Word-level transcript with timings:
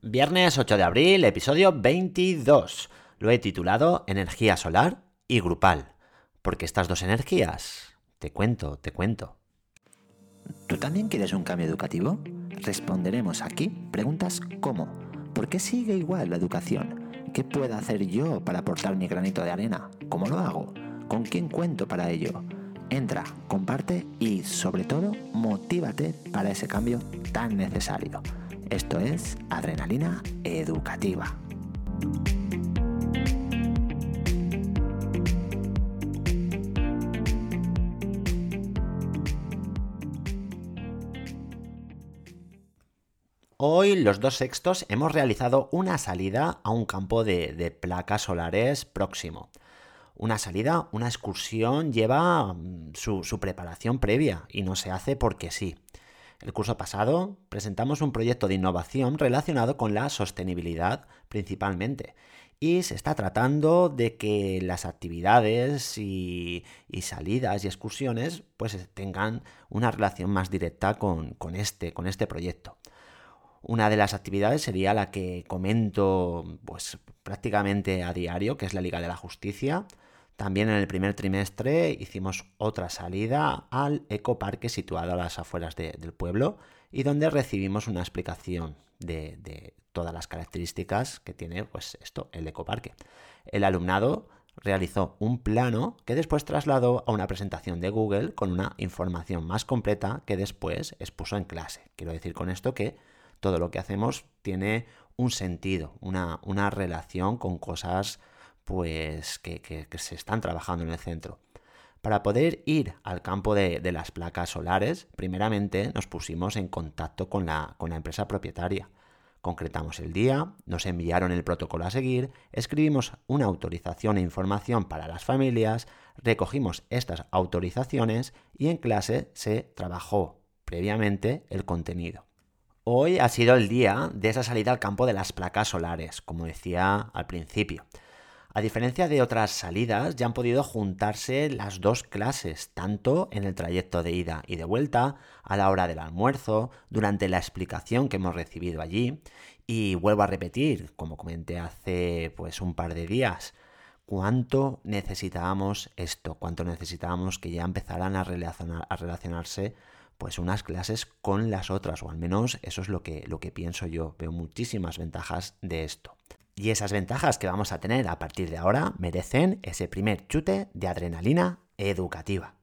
Viernes 0.00 0.56
8 0.58 0.76
de 0.76 0.82
abril, 0.84 1.24
episodio 1.24 1.72
22. 1.72 2.88
Lo 3.18 3.30
he 3.32 3.40
titulado 3.40 4.04
Energía 4.06 4.56
solar 4.56 5.02
y 5.26 5.40
grupal. 5.40 5.96
Porque 6.40 6.66
estas 6.66 6.86
dos 6.86 7.02
energías, 7.02 7.96
te 8.20 8.32
cuento, 8.32 8.78
te 8.78 8.92
cuento. 8.92 9.38
¿Tú 10.68 10.76
también 10.76 11.08
quieres 11.08 11.32
un 11.32 11.42
cambio 11.42 11.66
educativo? 11.66 12.20
Responderemos 12.62 13.42
aquí 13.42 13.70
preguntas 13.90 14.40
como 14.60 14.86
¿por 15.34 15.48
qué 15.48 15.58
sigue 15.58 15.96
igual 15.96 16.30
la 16.30 16.36
educación? 16.36 17.10
¿Qué 17.34 17.42
puedo 17.42 17.74
hacer 17.74 18.06
yo 18.06 18.40
para 18.44 18.60
aportar 18.60 18.94
mi 18.94 19.08
granito 19.08 19.42
de 19.42 19.50
arena? 19.50 19.90
¿Cómo 20.08 20.28
lo 20.28 20.38
hago? 20.38 20.74
¿Con 21.08 21.24
quién 21.24 21.48
cuento 21.48 21.88
para 21.88 22.08
ello? 22.08 22.44
Entra, 22.88 23.24
comparte 23.48 24.06
y 24.20 24.44
sobre 24.44 24.84
todo 24.84 25.10
motívate 25.32 26.14
para 26.32 26.52
ese 26.52 26.68
cambio 26.68 27.00
tan 27.32 27.56
necesario. 27.56 28.22
Esto 28.70 29.00
es 29.00 29.38
Adrenalina 29.48 30.22
Educativa. 30.44 31.34
Hoy 43.56 43.96
los 43.96 44.20
dos 44.20 44.36
sextos 44.36 44.84
hemos 44.90 45.12
realizado 45.12 45.70
una 45.72 45.96
salida 45.96 46.60
a 46.62 46.70
un 46.70 46.84
campo 46.84 47.24
de, 47.24 47.74
placas 47.80 48.22
solares 48.22 48.84
próximo. 48.84 49.48
Una 50.14 50.36
salida, 50.36 50.88
una 50.92 51.06
excursión 51.08 51.90
lleva 51.90 52.52
mm, 52.52 52.92
su 52.94 53.40
preparación 53.40 53.98
previa 53.98 54.44
y 54.50 54.62
no 54.62 54.76
se 54.76 54.90
hace 54.90 55.16
porque 55.16 55.50
sí. 55.50 55.76
El 56.40 56.52
curso 56.52 56.76
pasado 56.76 57.36
presentamos 57.48 58.00
un 58.00 58.12
proyecto 58.12 58.46
de 58.46 58.54
innovación 58.54 59.18
relacionado 59.18 59.76
con 59.76 59.92
la 59.92 60.08
sostenibilidad 60.08 61.06
principalmente 61.28 62.14
y 62.60 62.82
se 62.82 62.94
está 62.94 63.14
tratando 63.14 63.88
de 63.88 64.16
que 64.16 64.60
las 64.62 64.84
actividades 64.84 65.98
y, 65.98 66.64
salidas 67.02 67.64
y 67.64 67.68
excursiones 67.68 68.42
pues 68.56 68.76
tengan 68.94 69.42
una 69.68 69.90
relación 69.90 70.30
más 70.30 70.50
directa 70.50 70.94
con, 70.94 71.36
este, 71.54 71.92
con 71.92 72.06
este 72.06 72.26
proyecto. 72.26 72.76
Una 73.62 73.90
de 73.90 73.96
las 73.96 74.14
actividades 74.14 74.62
sería 74.62 74.94
la 74.94 75.10
que 75.10 75.44
comento 75.48 76.58
pues 76.64 76.98
prácticamente 77.24 78.04
a 78.04 78.12
diario, 78.12 78.56
que 78.56 78.66
es 78.66 78.74
la 78.74 78.80
Liga 78.80 79.00
de 79.00 79.08
la 79.08 79.16
Justicia, 79.16 79.86
también 80.38 80.68
en 80.68 80.76
el 80.76 80.86
primer 80.86 81.14
trimestre 81.14 81.90
hicimos 81.90 82.46
otra 82.58 82.90
salida 82.90 83.66
al 83.72 84.06
ecoparque 84.08 84.68
situado 84.68 85.12
a 85.12 85.16
las 85.16 85.40
afueras 85.40 85.74
del 85.74 86.12
pueblo 86.12 86.58
y 86.92 87.02
donde 87.02 87.28
recibimos 87.28 87.88
una 87.88 87.98
explicación 87.98 88.76
de, 89.00 89.74
todas 89.90 90.14
las 90.14 90.28
características 90.28 91.18
que 91.18 91.34
tiene 91.34 91.64
pues 91.64 91.98
esto, 92.00 92.28
el 92.30 92.46
ecoparque. 92.46 92.94
El 93.46 93.64
alumnado 93.64 94.28
realizó 94.54 95.16
un 95.18 95.40
plano 95.40 95.96
que 96.04 96.14
después 96.14 96.44
trasladó 96.44 97.02
a 97.08 97.10
una 97.10 97.26
presentación 97.26 97.80
de 97.80 97.90
Google 97.90 98.32
con 98.32 98.52
una 98.52 98.74
información 98.76 99.44
más 99.44 99.64
completa 99.64 100.22
que 100.24 100.36
después 100.36 100.94
expuso 101.00 101.36
en 101.36 101.46
clase. 101.46 101.90
Quiero 101.96 102.12
decir 102.12 102.32
con 102.32 102.48
esto 102.48 102.74
que 102.74 102.96
todo 103.40 103.58
lo 103.58 103.72
que 103.72 103.80
hacemos 103.80 104.24
tiene 104.42 104.86
un 105.16 105.32
sentido, 105.32 105.94
una, 105.98 106.38
una 106.44 106.70
relación 106.70 107.38
con 107.38 107.58
cosas 107.58 108.20
pues 108.68 109.38
que, 109.38 109.88
se 109.96 110.14
están 110.14 110.42
trabajando 110.42 110.84
en 110.84 110.90
el 110.90 110.98
centro. 110.98 111.38
Para 112.02 112.22
poder 112.22 112.62
ir 112.66 112.96
al 113.02 113.22
campo 113.22 113.54
de, 113.54 113.80
las 113.92 114.10
placas 114.10 114.50
solares, 114.50 115.08
primeramente 115.16 115.90
nos 115.94 116.06
pusimos 116.06 116.54
en 116.56 116.68
contacto 116.68 117.30
con 117.30 117.46
la, 117.46 117.76
con 117.78 117.88
la 117.88 117.96
empresa 117.96 118.28
propietaria. 118.28 118.90
Concretamos 119.40 120.00
el 120.00 120.12
día, 120.12 120.52
nos 120.66 120.84
enviaron 120.84 121.32
el 121.32 121.44
protocolo 121.44 121.86
a 121.86 121.90
seguir, 121.90 122.30
escribimos 122.52 123.14
una 123.26 123.46
autorización 123.46 124.18
e 124.18 124.20
información 124.20 124.84
para 124.84 125.08
las 125.08 125.24
familias, 125.24 125.88
recogimos 126.18 126.84
estas 126.90 127.24
autorizaciones 127.30 128.34
y 128.52 128.68
en 128.68 128.76
clase 128.76 129.30
se 129.32 129.62
trabajó 129.62 130.42
previamente 130.66 131.46
el 131.48 131.64
contenido. 131.64 132.26
Hoy 132.84 133.18
ha 133.18 133.30
sido 133.30 133.54
el 133.54 133.70
día 133.70 134.10
de 134.12 134.28
esa 134.28 134.42
salida 134.42 134.72
al 134.72 134.78
campo 134.78 135.06
de 135.06 135.14
las 135.14 135.32
placas 135.32 135.68
solares, 135.68 136.20
como 136.20 136.44
decía 136.44 137.10
al 137.14 137.26
principio. 137.26 137.86
A 138.54 138.62
diferencia 138.62 139.08
de 139.08 139.20
otras 139.20 139.50
salidas, 139.50 140.16
ya 140.16 140.24
han 140.24 140.32
podido 140.32 140.62
juntarse 140.62 141.50
las 141.50 141.80
dos 141.80 142.02
clases, 142.02 142.70
tanto 142.72 143.28
en 143.30 143.44
el 143.44 143.54
trayecto 143.54 144.02
de 144.02 144.12
ida 144.12 144.42
y 144.46 144.56
de 144.56 144.64
vuelta, 144.64 145.16
a 145.42 145.56
la 145.58 145.68
hora 145.68 145.86
del 145.86 145.98
almuerzo, 145.98 146.70
durante 146.88 147.28
la 147.28 147.36
explicación 147.36 148.08
que 148.08 148.16
hemos 148.16 148.34
recibido 148.34 148.80
allí. 148.80 149.20
Y 149.66 149.96
vuelvo 149.96 150.22
a 150.22 150.26
repetir, 150.26 150.92
como 150.96 151.18
comenté 151.18 151.58
hace 151.58 152.32
pues 152.36 152.62
un 152.62 152.74
par 152.74 152.94
de 152.94 153.06
días, 153.06 153.52
cuánto 154.06 154.80
necesitábamos 154.82 155.90
esto, 155.96 156.36
cuánto 156.36 156.64
necesitábamos 156.64 157.38
que 157.38 157.50
ya 157.50 157.64
empezaran 157.64 158.16
a, 158.16 158.24
relacionarse 158.24 159.74
pues 160.16 160.38
unas 160.38 160.62
clases 160.62 161.04
con 161.04 161.50
las 161.50 161.70
otras, 161.70 162.02
o 162.02 162.10
al 162.10 162.16
menos 162.16 162.58
eso 162.62 162.80
es 162.80 162.88
lo 162.88 163.02
que, 163.02 163.24
lo 163.28 163.40
que 163.40 163.52
pienso 163.52 163.86
yo. 163.86 164.16
Veo 164.18 164.32
muchísimas 164.32 164.96
ventajas 164.96 165.56
de 165.60 165.84
esto. 165.84 166.16
Y 166.60 166.70
esas 166.70 166.90
ventajas 166.90 167.38
que 167.38 167.46
vamos 167.46 167.70
a 167.70 167.78
tener 167.78 168.08
a 168.08 168.18
partir 168.18 168.50
de 168.50 168.58
ahora 168.58 168.92
merecen 168.98 169.60
ese 169.62 169.86
primer 169.86 170.26
chute 170.26 170.68
de 170.74 170.88
adrenalina 170.88 171.60
educativa. 171.76 172.56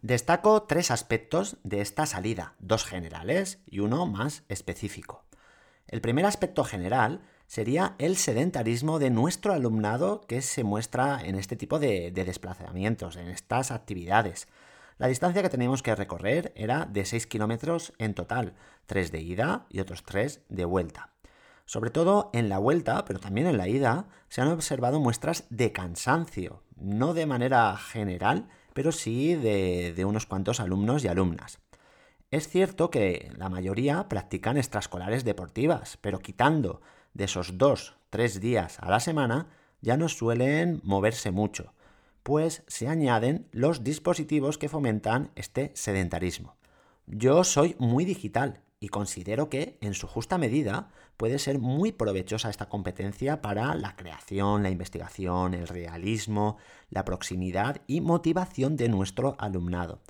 Destaco 0.00 0.62
tres 0.62 0.92
aspectos 0.92 1.56
de 1.64 1.80
esta 1.80 2.06
salida, 2.06 2.54
dos 2.60 2.84
generales 2.84 3.58
y 3.66 3.80
uno 3.80 4.06
más 4.06 4.44
específico. 4.48 5.24
El 5.88 6.00
primer 6.00 6.24
aspecto 6.24 6.62
general 6.62 7.20
sería 7.48 7.96
el 7.98 8.16
sedentarismo 8.16 9.00
de 9.00 9.10
nuestro 9.10 9.52
alumnado 9.52 10.20
que 10.28 10.40
se 10.40 10.62
muestra 10.62 11.20
en 11.24 11.34
este 11.34 11.56
tipo 11.56 11.80
de, 11.80 12.12
de 12.12 12.24
desplazamientos, 12.24 13.16
en 13.16 13.26
estas 13.26 13.72
actividades. 13.72 14.46
La 14.98 15.08
distancia 15.08 15.42
que 15.42 15.48
teníamos 15.48 15.82
que 15.82 15.94
recorrer 15.94 16.52
era 16.54 16.86
de 16.86 17.04
6 17.04 17.26
kilómetros 17.26 17.92
en 17.98 18.14
total, 18.14 18.54
3 18.86 19.10
de 19.10 19.20
ida 19.20 19.66
y 19.70 19.80
otros 19.80 20.02
3 20.04 20.42
de 20.48 20.64
vuelta. 20.64 21.10
Sobre 21.64 21.90
todo 21.90 22.30
en 22.32 22.48
la 22.48 22.58
vuelta, 22.58 23.04
pero 23.04 23.18
también 23.18 23.46
en 23.46 23.56
la 23.56 23.68
ida, 23.68 24.06
se 24.28 24.40
han 24.40 24.48
observado 24.48 25.00
muestras 25.00 25.44
de 25.48 25.72
cansancio, 25.72 26.62
no 26.76 27.14
de 27.14 27.26
manera 27.26 27.76
general, 27.76 28.48
pero 28.74 28.92
sí 28.92 29.34
de, 29.34 29.92
de 29.94 30.04
unos 30.04 30.26
cuantos 30.26 30.60
alumnos 30.60 31.04
y 31.04 31.08
alumnas. 31.08 31.58
Es 32.30 32.48
cierto 32.48 32.90
que 32.90 33.30
la 33.36 33.48
mayoría 33.48 34.08
practican 34.08 34.56
extraescolares 34.56 35.24
deportivas, 35.24 35.98
pero 36.00 36.20
quitando 36.20 36.80
de 37.14 37.24
esos 37.24 37.58
2-3 37.58 38.38
días 38.40 38.78
a 38.80 38.90
la 38.90 39.00
semana, 39.00 39.48
ya 39.80 39.96
no 39.96 40.08
suelen 40.08 40.80
moverse 40.82 41.30
mucho 41.30 41.72
pues 42.22 42.62
se 42.66 42.88
añaden 42.88 43.48
los 43.52 43.84
dispositivos 43.84 44.58
que 44.58 44.68
fomentan 44.68 45.30
este 45.34 45.72
sedentarismo. 45.74 46.56
Yo 47.06 47.44
soy 47.44 47.76
muy 47.78 48.04
digital 48.04 48.60
y 48.78 48.88
considero 48.88 49.48
que, 49.48 49.78
en 49.80 49.94
su 49.94 50.06
justa 50.06 50.38
medida, 50.38 50.88
puede 51.16 51.38
ser 51.38 51.58
muy 51.58 51.92
provechosa 51.92 52.50
esta 52.50 52.68
competencia 52.68 53.40
para 53.40 53.74
la 53.74 53.94
creación, 53.94 54.62
la 54.62 54.70
investigación, 54.70 55.54
el 55.54 55.68
realismo, 55.68 56.56
la 56.90 57.04
proximidad 57.04 57.80
y 57.86 58.00
motivación 58.00 58.76
de 58.76 58.88
nuestro 58.88 59.36
alumnado. 59.38 60.00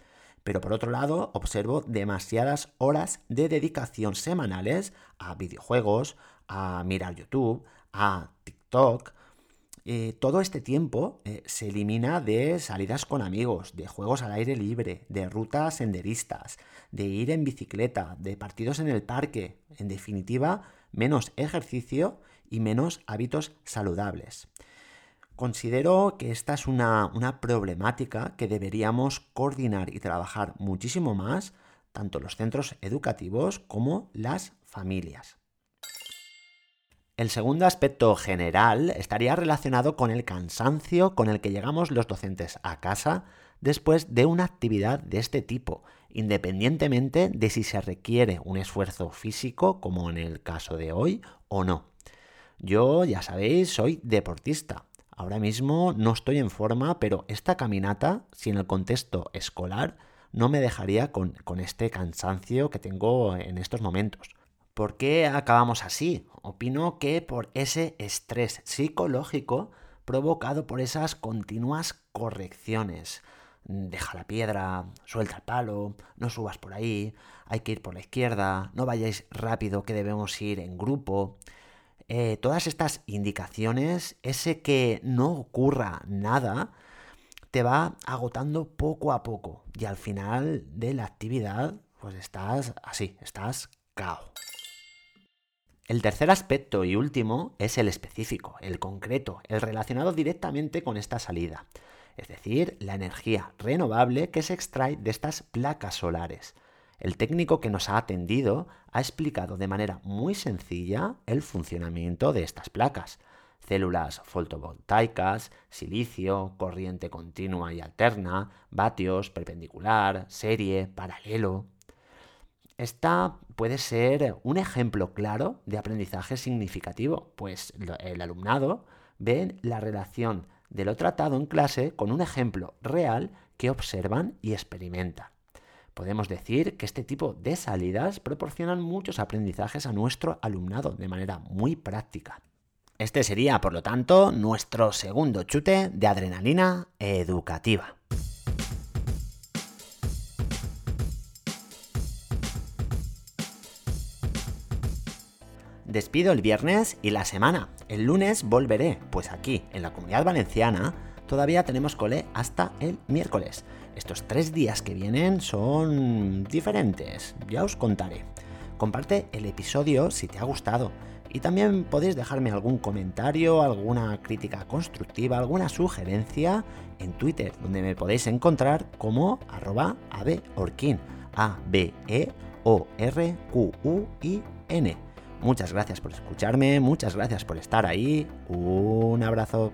Pero 0.45 0.61
por 0.61 0.73
otro 0.73 0.91
lado, 0.91 1.31
observo 1.35 1.83
demasiadas 1.83 2.73
horas 2.79 3.21
de 3.29 3.49
dedicación 3.49 4.15
semanales 4.15 4.93
a 5.19 5.35
videojuegos, 5.35 6.17
a 6.49 6.83
mirar 6.85 7.15
YouTube, 7.15 7.65
a 7.93 8.31
TikTok, 8.45 9.13
eh, 9.85 10.13
todo 10.19 10.41
este 10.41 10.61
tiempo 10.61 11.21
eh, 11.25 11.43
se 11.47 11.69
elimina 11.69 12.21
de 12.21 12.61
salidas 12.61 13.05
con 13.05 13.21
amigos, 13.21 13.75
de 13.75 13.89
juegos 13.89 14.23
al 14.23 14.31
aire 14.33 14.55
libre, 14.57 15.05
de 15.09 15.29
rutas 15.29 15.77
senderistas, 15.77 16.59
de 16.93 17.05
ir 17.05 17.31
en 17.31 17.43
bicicleta, 17.43 18.17
de 18.21 18.37
partidos 18.37 18.79
en 18.79 18.89
el 18.89 19.03
parque, 19.03 19.59
en 19.79 19.89
definitiva, 19.89 20.63
menos 20.93 21.33
ejercicio 21.37 22.21
y 22.49 22.61
menos 22.61 23.01
hábitos 23.07 23.53
saludables. 23.65 24.49
Considero 25.35 26.17
que 26.17 26.31
esta 26.31 26.55
es 26.55 26.69
una, 26.69 27.07
una 27.07 27.41
problemática 27.41 28.37
que 28.37 28.47
deberíamos 28.47 29.21
coordinar 29.33 29.93
y 29.93 29.99
trabajar 29.99 30.55
muchísimo 30.59 31.17
más, 31.17 31.55
tanto 31.91 32.21
los 32.21 32.37
centros 32.37 32.77
educativos 32.83 33.59
como 33.59 34.11
las 34.13 34.53
familias. 34.65 35.42
El 37.19 37.29
segundo 37.29 37.67
aspecto 37.67 38.17
general 38.17 38.89
estaría 38.89 39.37
relacionado 39.37 39.97
con 39.97 40.11
el 40.11 40.25
cansancio 40.25 41.15
con 41.15 41.29
el 41.29 41.43
que 41.43 41.51
llegamos 41.51 41.91
los 41.91 42.07
docentes 42.07 42.59
a 42.63 42.81
casa 42.81 43.25
después 43.61 44.15
de 44.15 44.25
una 44.25 44.45
actividad 44.45 44.99
de 45.01 45.19
este 45.19 45.43
tipo, 45.43 45.83
independientemente 46.09 47.29
de 47.29 47.51
si 47.51 47.65
se 47.65 47.83
requiere 47.83 48.41
un 48.45 48.57
esfuerzo 48.57 49.11
físico, 49.11 49.79
como 49.79 50.09
en 50.09 50.17
el 50.17 50.43
caso 50.43 50.79
de 50.79 50.93
hoy, 50.93 51.21
o 51.49 51.65
no. 51.65 51.85
Yo, 52.59 53.05
ya 53.05 53.21
sabéis, 53.21 53.75
soy 53.75 54.01
deportista. 54.03 54.87
ahora 55.15 55.39
mismo 55.39 55.93
no 55.93 56.15
estoy 56.15 56.39
en 56.39 56.49
forma, 56.49 56.99
pero 56.99 57.27
esta 57.29 57.59
caminata, 57.59 58.25
si 58.33 58.49
en 58.49 58.57
el 58.57 58.67
contexto 58.67 59.31
escolar, 59.35 59.99
no 60.33 60.49
me 60.49 60.61
dejaría 60.61 61.13
con, 61.13 61.33
con 61.45 61.61
este 61.61 61.91
cansancio 61.91 62.71
que 62.71 62.79
tengo 62.79 63.37
en 63.37 63.59
estos 63.59 63.83
momentos. 63.83 64.31
¿Por 64.75 64.97
qué 64.97 65.27
acabamos 65.27 65.85
así? 65.85 66.27
Opino 66.41 66.99
que 66.99 67.21
por 67.21 67.51
ese 67.53 67.95
estrés 67.99 68.63
psicológico 68.65 69.71
provocado 70.07 70.67
por 70.67 70.81
esas 70.81 71.15
continuas 71.15 72.03
correcciones. 72.13 73.23
Deja 73.65 74.17
la 74.17 74.27
piedra, 74.27 74.87
suelta 75.05 75.37
el 75.37 75.43
palo, 75.43 75.95
no 76.17 76.31
subas 76.31 76.57
por 76.57 76.73
ahí, 76.73 77.15
hay 77.45 77.61
que 77.61 77.73
ir 77.73 77.83
por 77.83 77.93
la 77.95 78.01
izquierda, 78.01 78.71
no 78.75 78.87
vayáis 78.87 79.27
rápido 79.31 79.83
que 79.83 79.93
debemos 79.93 80.41
ir 80.41 80.59
en 80.59 80.79
grupo. 80.79 81.37
Eh, 82.09 82.39
todas 82.39 82.67
estas 82.67 83.03
indicaciones, 83.07 84.17
ese 84.23 84.63
que 84.63 85.01
no 85.05 85.33
ocurra 85.33 86.01
nada, 86.07 86.73
te 87.51 87.63
va 87.63 87.97
agotando 88.07 88.69
poco 88.69 89.13
a 89.13 89.23
poco 89.23 89.65
y 89.79 89.85
al 89.85 89.97
final 89.97 90.65
de 90.67 90.95
la 90.95 91.05
actividad, 91.05 91.75
pues 92.01 92.15
estás 92.15 92.73
así, 92.83 93.19
estás 93.21 93.69
cao. 93.95 94.33
El 95.89 96.01
tercer 96.01 96.31
aspecto 96.31 96.85
y 96.85 96.95
último 96.95 97.57
es 97.59 97.77
el 97.77 97.89
específico, 97.89 98.55
el 98.61 98.79
concreto, 98.79 99.41
el 99.49 99.61
relacionado 99.61 100.13
directamente 100.13 100.85
con 100.85 100.97
esta 100.97 101.19
salida, 101.19 101.67
es 102.17 102.29
decir, 102.29 102.77
la 102.79 102.95
energía 102.95 103.53
renovable 103.59 104.31
que 104.31 104.43
se 104.43 104.55
extrae 104.55 104.97
de 104.97 105.11
estas 105.11 105.43
placas 105.43 105.97
solares. 105.97 106.55
El 107.01 107.17
técnico 107.17 107.61
que 107.61 107.69
nos 107.69 107.89
ha 107.89 107.97
atendido 107.97 108.69
ha 108.93 109.01
explicado 109.01 109.57
de 109.57 109.67
manera 109.67 110.01
muy 110.05 110.37
sencilla 110.37 111.17
el 111.27 111.43
funcionamiento 111.43 112.33
de 112.33 112.45
estas 112.45 112.71
placas. 112.71 113.19
Células 113.59 114.21
fotovoltaicas, 114.25 115.51
silicio, 115.69 116.55
corriente 116.59 117.11
continua 117.11 117.73
y 117.73 117.81
alterna, 117.81 118.51
vatios, 118.71 119.31
perpendicular, 119.31 120.27
serie, 120.29 120.87
paralelo. 120.87 121.67
Esta 122.79 123.37
puede 123.57 123.79
ser 123.79 124.37
un 124.43 124.57
ejemplo 124.57 125.15
claro 125.15 125.61
de 125.67 125.79
aprendizaje 125.79 126.37
significativo, 126.37 127.33
pues 127.37 127.73
el 128.01 128.21
alumnado 128.21 128.85
ve 129.19 129.57
la 129.63 129.81
relación 129.81 130.47
de 130.71 130.85
lo 130.85 130.97
tratado 130.97 131.37
en 131.37 131.47
clase 131.47 131.95
con 131.95 132.11
un 132.11 132.21
ejemplo 132.21 132.75
real 132.83 133.31
que 133.57 133.71
observan 133.71 134.39
y 134.41 134.53
experimentan. 134.53 135.29
Podemos 135.95 136.29
decir 136.29 136.77
que 136.77 136.87
este 136.87 137.05
tipo 137.05 137.35
de 137.35 137.55
salidas 137.57 138.19
proporcionan 138.19 138.81
muchos 138.81 139.19
aprendizajes 139.19 139.87
a 139.87 139.93
nuestro 139.93 140.39
alumnado 140.41 140.91
de 140.93 141.09
manera 141.09 141.39
muy 141.39 141.77
práctica. 141.77 142.41
Este 142.99 143.25
sería, 143.25 143.61
por 143.61 143.73
lo 143.73 143.83
tanto, 143.83 144.33
nuestro 144.33 144.93
segundo 144.93 145.43
chute 145.43 145.91
de 145.93 146.07
adrenalina 146.07 146.89
educativa. 146.99 147.97
Despido 155.93 156.33
el 156.33 156.41
viernes 156.41 156.97
y 157.03 157.11
la 157.11 157.27
semana. 157.27 157.69
El 157.87 158.05
lunes 158.05 158.45
volveré, 158.45 158.99
pues 159.11 159.31
aquí, 159.31 159.63
en 159.75 159.83
la 159.83 159.93
comunidad 159.93 160.25
valenciana, 160.25 160.95
todavía 161.27 161.65
tenemos 161.65 161.97
cole 161.97 162.25
hasta 162.33 162.73
el 162.81 162.99
miércoles. 163.09 163.67
Estos 163.95 164.23
tres 164.23 164.55
días 164.55 164.81
que 164.81 164.95
vienen 164.95 165.43
son 165.43 166.45
diferentes, 166.45 167.35
ya 167.51 167.63
os 167.63 167.77
contaré. 167.77 168.25
Comparte 168.79 169.27
el 169.33 169.45
episodio 169.45 170.11
si 170.11 170.29
te 170.29 170.39
ha 170.39 170.45
gustado 170.45 170.93
y 171.29 171.41
también 171.41 171.85
podéis 171.85 172.17
dejarme 172.17 172.51
algún 172.51 172.79
comentario, 172.79 173.61
alguna 173.61 174.19
crítica 174.23 174.65
constructiva, 174.65 175.37
alguna 175.37 175.69
sugerencia 175.69 176.65
en 177.01 177.13
Twitter, 177.13 177.53
donde 177.63 177.83
me 177.83 177.95
podéis 177.95 178.27
encontrar 178.29 178.87
como 178.97 179.41
arroba 179.51 179.97
abeorquin. 180.11 180.99
Muchas 185.43 185.73
gracias 185.73 186.01
por 186.01 186.13
escucharme, 186.13 186.79
muchas 186.81 187.17
gracias 187.17 187.45
por 187.45 187.59
estar 187.59 187.85
ahí. 187.85 188.27
Un 188.49 189.23
abrazo. 189.23 189.73